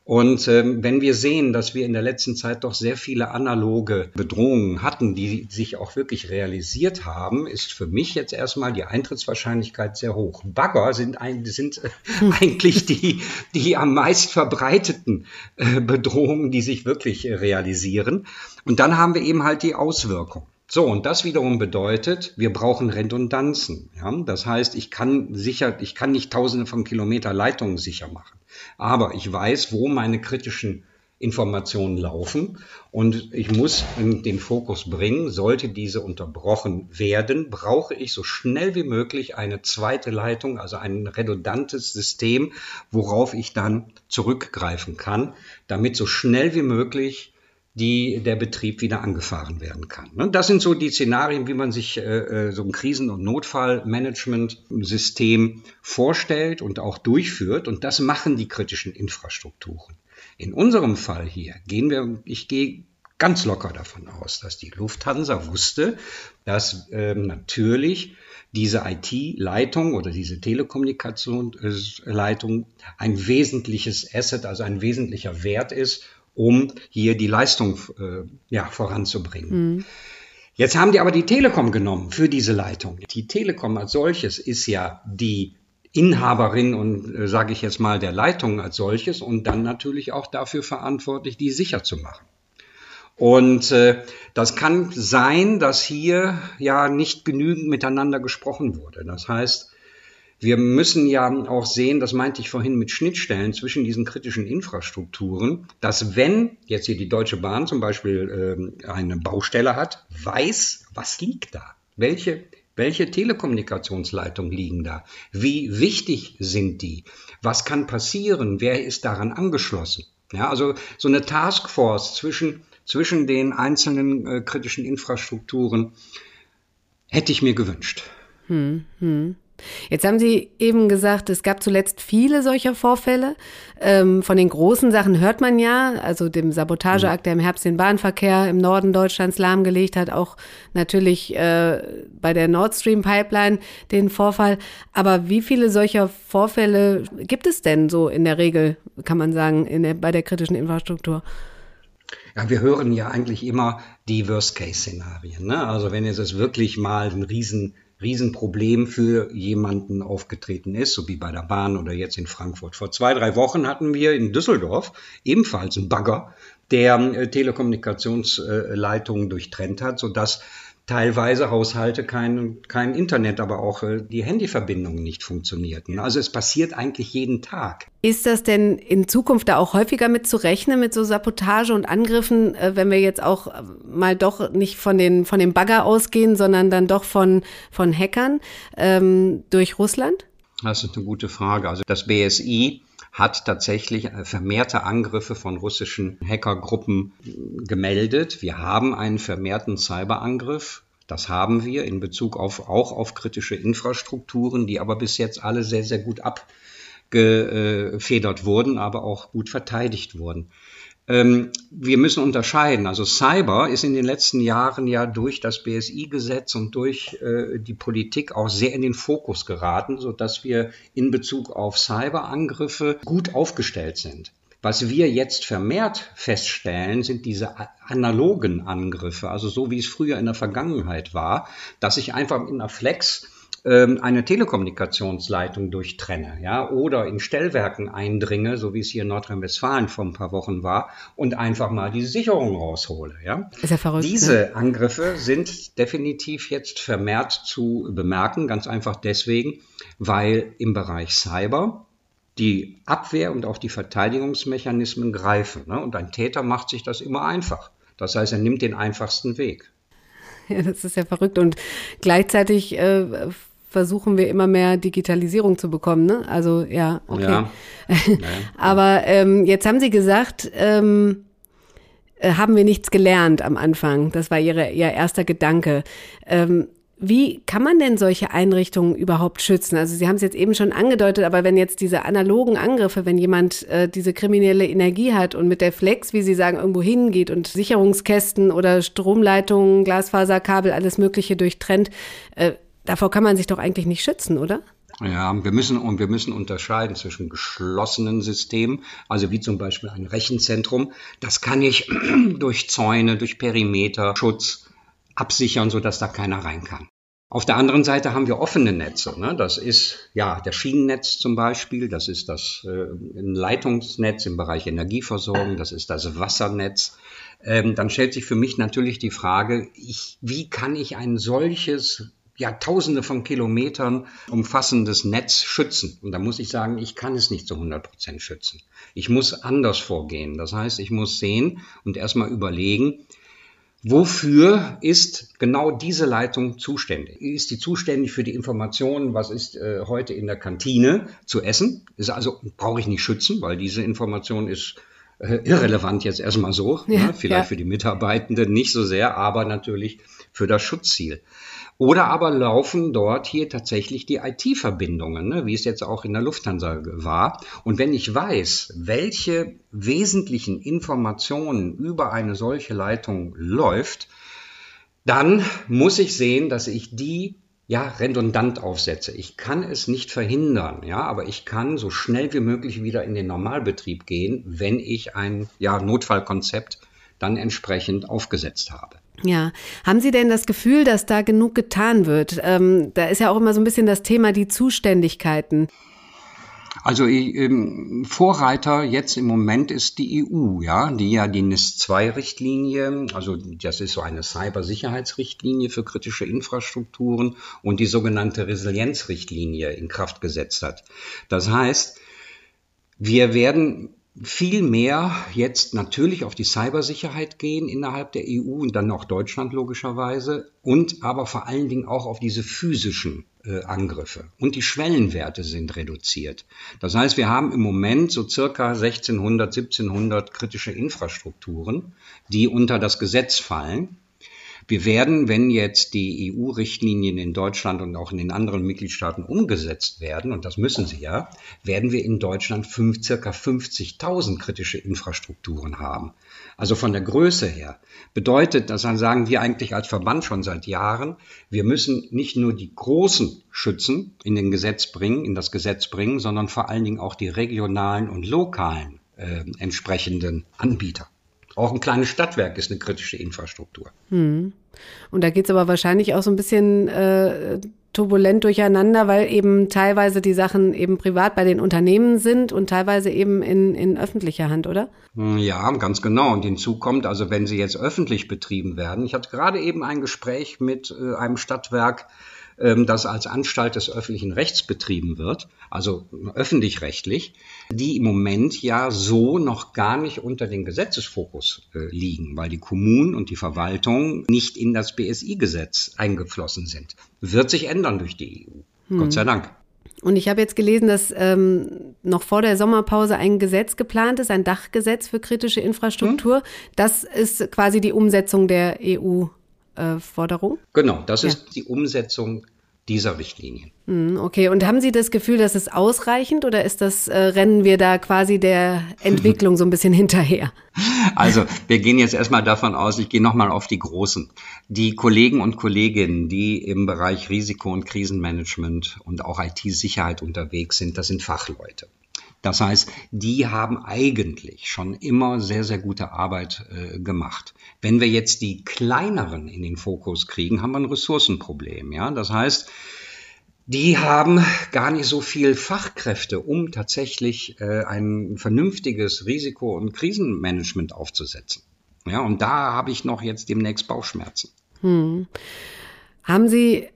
[0.05, 4.11] Und ähm, wenn wir sehen, dass wir in der letzten Zeit doch sehr viele analoge
[4.15, 9.97] Bedrohungen hatten, die sich auch wirklich realisiert haben, ist für mich jetzt erstmal die Eintrittswahrscheinlichkeit
[9.97, 10.43] sehr hoch.
[10.45, 11.91] Bagger sind, ein, sind äh,
[12.41, 13.23] eigentlich die,
[13.55, 18.27] die am meist verbreiteten äh, Bedrohungen, die sich wirklich realisieren.
[18.65, 20.47] Und dann haben wir eben halt die Auswirkungen.
[20.75, 23.91] So, und das wiederum bedeutet, wir brauchen Redundanzen.
[23.95, 24.11] Ja?
[24.25, 28.39] Das heißt, ich kann sicher, ich kann nicht tausende von Kilometer Leitungen sicher machen.
[28.79, 30.85] Aber ich weiß, wo meine kritischen
[31.19, 32.59] Informationen laufen
[32.91, 38.83] und ich muss den Fokus bringen, sollte diese unterbrochen werden, brauche ich so schnell wie
[38.83, 42.55] möglich eine zweite Leitung, also ein redundantes System,
[42.91, 45.35] worauf ich dann zurückgreifen kann,
[45.67, 47.32] damit so schnell wie möglich
[47.75, 50.11] die der Betrieb wieder angefahren werden kann.
[50.15, 50.29] Ne?
[50.31, 55.63] Das sind so die Szenarien, wie man sich äh, äh, so ein Krisen- und Notfallmanagementsystem
[55.81, 57.69] vorstellt und auch durchführt.
[57.69, 59.97] Und das machen die kritischen Infrastrukturen.
[60.37, 62.85] In unserem Fall hier gehen wir, ich gehe
[63.19, 65.97] ganz locker davon aus, dass die Lufthansa wusste,
[66.45, 68.17] dass ähm, natürlich
[68.51, 72.67] diese IT-Leitung oder diese Telekommunikationsleitung
[72.99, 79.77] ein wesentliches Asset, also ein wesentlicher Wert ist, um hier die Leistung äh, ja, voranzubringen.
[79.77, 79.85] Mhm.
[80.55, 82.99] Jetzt haben die aber die Telekom genommen für diese Leitung.
[83.11, 85.57] Die Telekom als solches ist ja die
[85.93, 90.27] Inhaberin und äh, sage ich jetzt mal der Leitung als solches und dann natürlich auch
[90.27, 92.25] dafür verantwortlich, die sicher zu machen.
[93.17, 94.03] Und äh,
[94.35, 99.05] das kann sein, dass hier ja nicht genügend miteinander gesprochen wurde.
[99.05, 99.72] Das heißt,
[100.43, 105.69] wir müssen ja auch sehen, das meinte ich vorhin mit Schnittstellen zwischen diesen kritischen Infrastrukturen,
[105.81, 111.21] dass wenn jetzt hier die Deutsche Bahn zum Beispiel äh, eine Baustelle hat, weiß, was
[111.21, 111.77] liegt da?
[111.97, 115.05] Welche Welche Telekommunikationsleitungen liegen da?
[115.31, 117.05] Wie wichtig sind die?
[117.43, 118.61] Was kann passieren?
[118.61, 120.05] Wer ist daran angeschlossen?
[120.33, 125.93] Ja, also so eine Taskforce zwischen, zwischen den einzelnen äh, kritischen Infrastrukturen
[127.09, 128.05] hätte ich mir gewünscht.
[128.47, 129.37] Hm, hm.
[129.91, 133.37] Jetzt haben Sie eben gesagt, es gab zuletzt viele solcher Vorfälle.
[133.81, 137.77] Ähm, von den großen Sachen hört man ja, also dem Sabotageakt, der im Herbst den
[137.77, 140.37] Bahnverkehr im Norden Deutschlands lahmgelegt hat, auch
[140.75, 141.83] natürlich äh,
[142.21, 143.59] bei der Nord Stream Pipeline
[143.91, 144.59] den Vorfall.
[144.93, 149.83] Aber wie viele solcher Vorfälle gibt es denn so in der Regel, kann man sagen,
[149.83, 151.23] der, bei der kritischen Infrastruktur?
[152.37, 155.47] Ja, wir hören ja eigentlich immer die Worst-Case-Szenarien.
[155.47, 155.67] Ne?
[155.67, 161.31] Also wenn es wirklich mal ein riesen Riesenproblem für jemanden aufgetreten ist, so wie bei
[161.33, 162.77] der Bahn oder jetzt in Frankfurt.
[162.77, 164.93] Vor zwei, drei Wochen hatten wir in Düsseldorf
[165.25, 166.35] ebenfalls einen Bagger,
[166.71, 170.43] der äh, Telekommunikationsleitungen durchtrennt hat, sodass
[170.87, 175.99] teilweise Haushalte kein, kein Internet, aber auch äh, die Handyverbindungen nicht funktionierten.
[175.99, 177.87] Also es passiert eigentlich jeden Tag.
[178.03, 181.85] Ist das denn in Zukunft da auch häufiger mit zu rechnen, mit so Sabotage und
[181.85, 185.85] Angriffen, äh, wenn wir jetzt auch äh, mal doch nicht von den, von dem Bagger
[185.85, 188.41] ausgehen, sondern dann doch von, von Hackern
[188.77, 190.27] ähm, durch Russland?
[190.63, 191.69] Das ist eine gute Frage.
[191.69, 197.13] Also das BSI hat tatsächlich äh, vermehrte Angriffe von russischen Hackergruppen
[197.59, 198.41] gemeldet.
[198.41, 200.83] Wir haben einen vermehrten Cyberangriff.
[201.07, 205.63] Das haben wir in Bezug auf, auch auf kritische Infrastrukturen, die aber bis jetzt alle
[205.63, 206.21] sehr, sehr gut
[207.11, 210.51] abgefedert wurden, aber auch gut verteidigt wurden.
[211.09, 212.87] Ähm, wir müssen unterscheiden.
[212.87, 217.75] Also Cyber ist in den letzten Jahren ja durch das BSI-Gesetz und durch äh, die
[217.75, 223.35] Politik auch sehr in den Fokus geraten, so dass wir in Bezug auf Cyberangriffe gut
[223.35, 224.33] aufgestellt sind.
[224.65, 230.27] Was wir jetzt vermehrt feststellen, sind diese analogen Angriffe, also so wie es früher in
[230.27, 231.49] der Vergangenheit war,
[231.81, 233.27] dass ich einfach mit einer Flex
[233.65, 239.89] ähm, eine Telekommunikationsleitung durchtrenne, ja, oder in Stellwerken eindringe, so wie es hier in Nordrhein-Westfalen
[239.89, 243.51] vor ein paar Wochen war, und einfach mal die Sicherung raushole, ja.
[243.63, 244.05] Ist ja verrückt.
[244.05, 244.57] Diese ne?
[244.57, 249.61] Angriffe sind definitiv jetzt vermehrt zu bemerken, ganz einfach deswegen,
[249.99, 251.87] weil im Bereich Cyber
[252.39, 255.65] die Abwehr und auch die Verteidigungsmechanismen greifen.
[255.67, 255.79] Ne?
[255.81, 257.71] Und ein Täter macht sich das immer einfach.
[257.97, 259.71] Das heißt, er nimmt den einfachsten Weg.
[260.49, 261.39] Ja, das ist ja verrückt.
[261.39, 261.57] Und
[262.01, 263.29] gleichzeitig äh,
[263.73, 266.07] versuchen wir immer mehr Digitalisierung zu bekommen.
[266.07, 266.23] Ne?
[266.29, 267.45] Also ja, okay.
[267.89, 268.19] Ja.
[268.57, 271.25] Aber ähm, jetzt haben Sie gesagt, ähm,
[272.17, 274.13] äh, haben wir nichts gelernt am Anfang.
[274.13, 275.83] Das war Ihre, Ihr erster Gedanke.
[276.27, 276.69] Ähm,
[277.05, 279.77] wie kann man denn solche Einrichtungen überhaupt schützen?
[279.77, 283.19] Also Sie haben es jetzt eben schon angedeutet, aber wenn jetzt diese analogen Angriffe, wenn
[283.19, 287.33] jemand äh, diese kriminelle Energie hat und mit der Flex, wie Sie sagen, irgendwo hingeht
[287.33, 291.91] und Sicherungskästen oder Stromleitungen, Glasfaserkabel, alles Mögliche durchtrennt,
[292.37, 292.53] äh,
[292.85, 294.63] Davor kann man sich doch eigentlich nicht schützen, oder?
[295.01, 300.07] Ja, wir müssen und wir müssen unterscheiden zwischen geschlossenen Systemen, also wie zum Beispiel ein
[300.07, 300.93] Rechenzentrum.
[301.21, 301.89] Das kann ich
[302.39, 304.67] durch Zäune, durch Perimeter, Schutz
[305.15, 306.89] absichern, sodass da keiner rein kann.
[307.33, 309.19] Auf der anderen Seite haben wir offene Netze.
[309.19, 309.35] Ne?
[309.35, 315.57] Das ist ja der Schienennetz zum Beispiel, das ist das äh, Leitungsnetz im Bereich Energieversorgung,
[315.57, 316.99] das ist das Wassernetz.
[317.43, 322.13] Ähm, dann stellt sich für mich natürlich die Frage, ich, wie kann ich ein solches
[322.37, 325.99] ja, tausende von Kilometern umfassendes Netz schützen.
[326.03, 328.61] Und da muss ich sagen, ich kann es nicht zu 100 Prozent schützen.
[328.95, 330.39] Ich muss anders vorgehen.
[330.39, 333.07] Das heißt, ich muss sehen und erstmal überlegen,
[333.85, 337.21] Wofür ist genau diese Leitung zuständig?
[337.21, 341.85] Ist die zuständig für die Informationen, was ist äh, heute in der Kantine zu essen?
[341.97, 344.77] Ist also brauche ich nicht schützen, weil diese Information ist
[345.19, 346.81] äh, irrelevant jetzt erstmal so.
[346.87, 347.15] Ja, ne?
[347.15, 347.43] Vielleicht ja.
[347.43, 349.99] für die Mitarbeitenden nicht so sehr, aber natürlich
[350.33, 351.21] für das Schutzziel.
[351.79, 356.23] Oder aber laufen dort hier tatsächlich die IT-Verbindungen, ne, wie es jetzt auch in der
[356.23, 357.41] Lufthansa war.
[357.65, 364.09] Und wenn ich weiß, welche wesentlichen Informationen über eine solche Leitung läuft,
[365.05, 369.13] dann muss ich sehen, dass ich die ja, redundant aufsetze.
[369.13, 373.15] Ich kann es nicht verhindern, ja, aber ich kann so schnell wie möglich wieder in
[373.15, 376.81] den Normalbetrieb gehen, wenn ich ein ja, Notfallkonzept
[377.19, 378.99] dann entsprechend aufgesetzt habe.
[379.23, 379.53] Ja,
[379.85, 382.41] haben Sie denn das Gefühl, dass da genug getan wird?
[382.43, 385.69] Ähm, da ist ja auch immer so ein bisschen das Thema die Zuständigkeiten.
[386.85, 393.37] Also ähm, Vorreiter jetzt im Moment ist die EU, ja, die ja die NIS-2-Richtlinie, also
[393.37, 400.63] das ist so eine Cybersicherheitsrichtlinie für kritische Infrastrukturen und die sogenannte Resilienzrichtlinie in Kraft gesetzt
[400.63, 400.83] hat.
[401.29, 402.01] Das heißt,
[402.99, 408.91] wir werden viel mehr jetzt natürlich auf die Cybersicherheit gehen innerhalb der EU und dann
[408.91, 414.25] auch Deutschland logischerweise und aber vor allen Dingen auch auf diese physischen äh, Angriffe.
[414.39, 416.45] Und die Schwellenwerte sind reduziert.
[416.79, 421.95] Das heißt, wir haben im Moment so circa 1600, 1700 kritische Infrastrukturen,
[422.29, 423.97] die unter das Gesetz fallen.
[424.69, 430.01] Wir werden, wenn jetzt die EU-Richtlinien in Deutschland und auch in den anderen Mitgliedstaaten umgesetzt
[430.01, 431.29] werden, und das müssen sie ja,
[431.65, 436.13] werden wir in Deutschland fünf, circa 50.000 kritische Infrastrukturen haben.
[436.57, 437.81] Also von der Größe her
[438.15, 441.17] bedeutet das, dann sagen wir eigentlich als Verband schon seit Jahren,
[441.51, 446.21] wir müssen nicht nur die großen Schützen in den Gesetz bringen, in das Gesetz bringen,
[446.21, 451.09] sondern vor allen Dingen auch die regionalen und lokalen äh, entsprechenden Anbieter.
[451.57, 453.91] Auch ein kleines Stadtwerk ist eine kritische Infrastruktur.
[454.11, 454.53] Hm.
[455.11, 457.61] Und da geht es aber wahrscheinlich auch so ein bisschen äh,
[457.93, 463.11] turbulent durcheinander, weil eben teilweise die Sachen eben privat bei den Unternehmen sind und teilweise
[463.11, 464.89] eben in, in öffentlicher Hand, oder?
[465.15, 466.33] Hm, ja, ganz genau.
[466.33, 470.01] Und hinzu kommt, also wenn sie jetzt öffentlich betrieben werden, ich hatte gerade eben ein
[470.01, 472.07] Gespräch mit äh, einem Stadtwerk,
[472.57, 477.35] das als Anstalt des öffentlichen Rechts betrieben wird, also öffentlich-rechtlich,
[477.71, 482.59] die im Moment ja so noch gar nicht unter den Gesetzesfokus äh, liegen, weil die
[482.59, 486.95] Kommunen und die Verwaltung nicht in das BSI-Gesetz eingeflossen sind.
[487.21, 488.61] Wird sich ändern durch die EU.
[488.89, 488.99] Hm.
[488.99, 489.51] Gott sei Dank.
[490.03, 494.31] Und ich habe jetzt gelesen, dass ähm, noch vor der Sommerpause ein Gesetz geplant ist,
[494.31, 496.39] ein Dachgesetz für kritische Infrastruktur.
[496.39, 496.43] Hm?
[496.75, 499.27] Das ist quasi die Umsetzung der EU
[499.77, 500.59] äh, Forderung?
[500.73, 501.29] Genau, das ja.
[501.29, 502.47] ist die Umsetzung
[502.89, 503.71] dieser Richtlinien.
[503.87, 507.63] Hm, okay, und haben Sie das Gefühl, dass es ausreichend oder ist das, äh, rennen
[507.63, 510.53] wir da quasi der Entwicklung so ein bisschen hinterher?
[511.15, 514.31] Also, wir gehen jetzt erstmal davon aus, ich gehe nochmal auf die Großen.
[514.69, 520.99] Die Kollegen und Kolleginnen, die im Bereich Risiko- und Krisenmanagement und auch IT-Sicherheit unterwegs sind,
[520.99, 521.87] das sind Fachleute.
[522.43, 527.55] Das heißt, die haben eigentlich schon immer sehr, sehr gute Arbeit äh, gemacht.
[527.81, 531.93] Wenn wir jetzt die kleineren in den Fokus kriegen, haben wir ein Ressourcenproblem.
[531.93, 532.11] Ja?
[532.11, 532.69] Das heißt,
[533.67, 540.93] die haben gar nicht so viel Fachkräfte, um tatsächlich äh, ein vernünftiges Risiko- und Krisenmanagement
[540.93, 541.63] aufzusetzen.
[542.05, 544.51] Ja, und da habe ich noch jetzt demnächst Bauchschmerzen.
[544.81, 545.29] Hm.
[546.25, 546.89] Haben Sie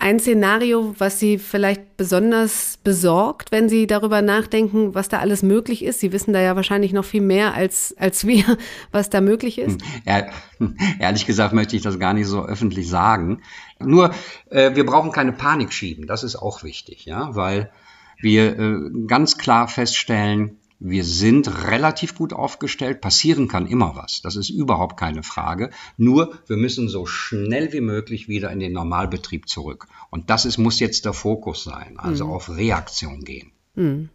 [0.00, 5.84] ein Szenario, was Sie vielleicht besonders besorgt, wenn Sie darüber nachdenken, was da alles möglich
[5.84, 6.00] ist?
[6.00, 8.58] Sie wissen da ja wahrscheinlich noch viel mehr als, als wir,
[8.90, 9.80] was da möglich ist.
[10.04, 10.26] Ja,
[10.98, 13.42] ehrlich gesagt möchte ich das gar nicht so öffentlich sagen.
[13.78, 14.12] Nur,
[14.50, 16.06] äh, wir brauchen keine Panik schieben.
[16.06, 17.70] Das ist auch wichtig, ja, weil
[18.20, 23.02] wir äh, ganz klar feststellen, wir sind relativ gut aufgestellt.
[23.02, 24.22] Passieren kann immer was.
[24.22, 25.70] Das ist überhaupt keine Frage.
[25.98, 29.86] Nur wir müssen so schnell wie möglich wieder in den Normalbetrieb zurück.
[30.08, 31.98] Und das ist, muss jetzt der Fokus sein.
[31.98, 32.32] Also mhm.
[32.32, 33.52] auf Reaktion gehen.
[33.74, 34.08] Mhm.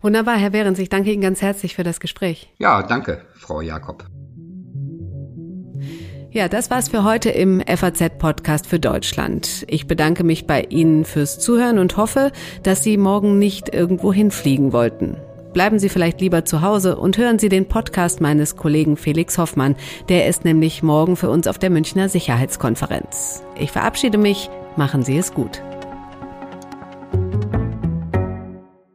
[0.00, 0.78] Wunderbar, Herr Behrens.
[0.78, 2.48] Ich danke Ihnen ganz herzlich für das Gespräch.
[2.58, 4.06] Ja, danke, Frau Jakob.
[6.32, 9.64] Ja, das war's für heute im FAZ-Podcast für Deutschland.
[9.66, 12.30] Ich bedanke mich bei Ihnen fürs Zuhören und hoffe,
[12.62, 15.16] dass Sie morgen nicht irgendwo hinfliegen wollten.
[15.52, 19.76] Bleiben Sie vielleicht lieber zu Hause und hören Sie den Podcast meines Kollegen Felix Hoffmann.
[20.08, 23.42] Der ist nämlich morgen für uns auf der Münchner Sicherheitskonferenz.
[23.58, 24.48] Ich verabschiede mich.
[24.76, 25.62] Machen Sie es gut.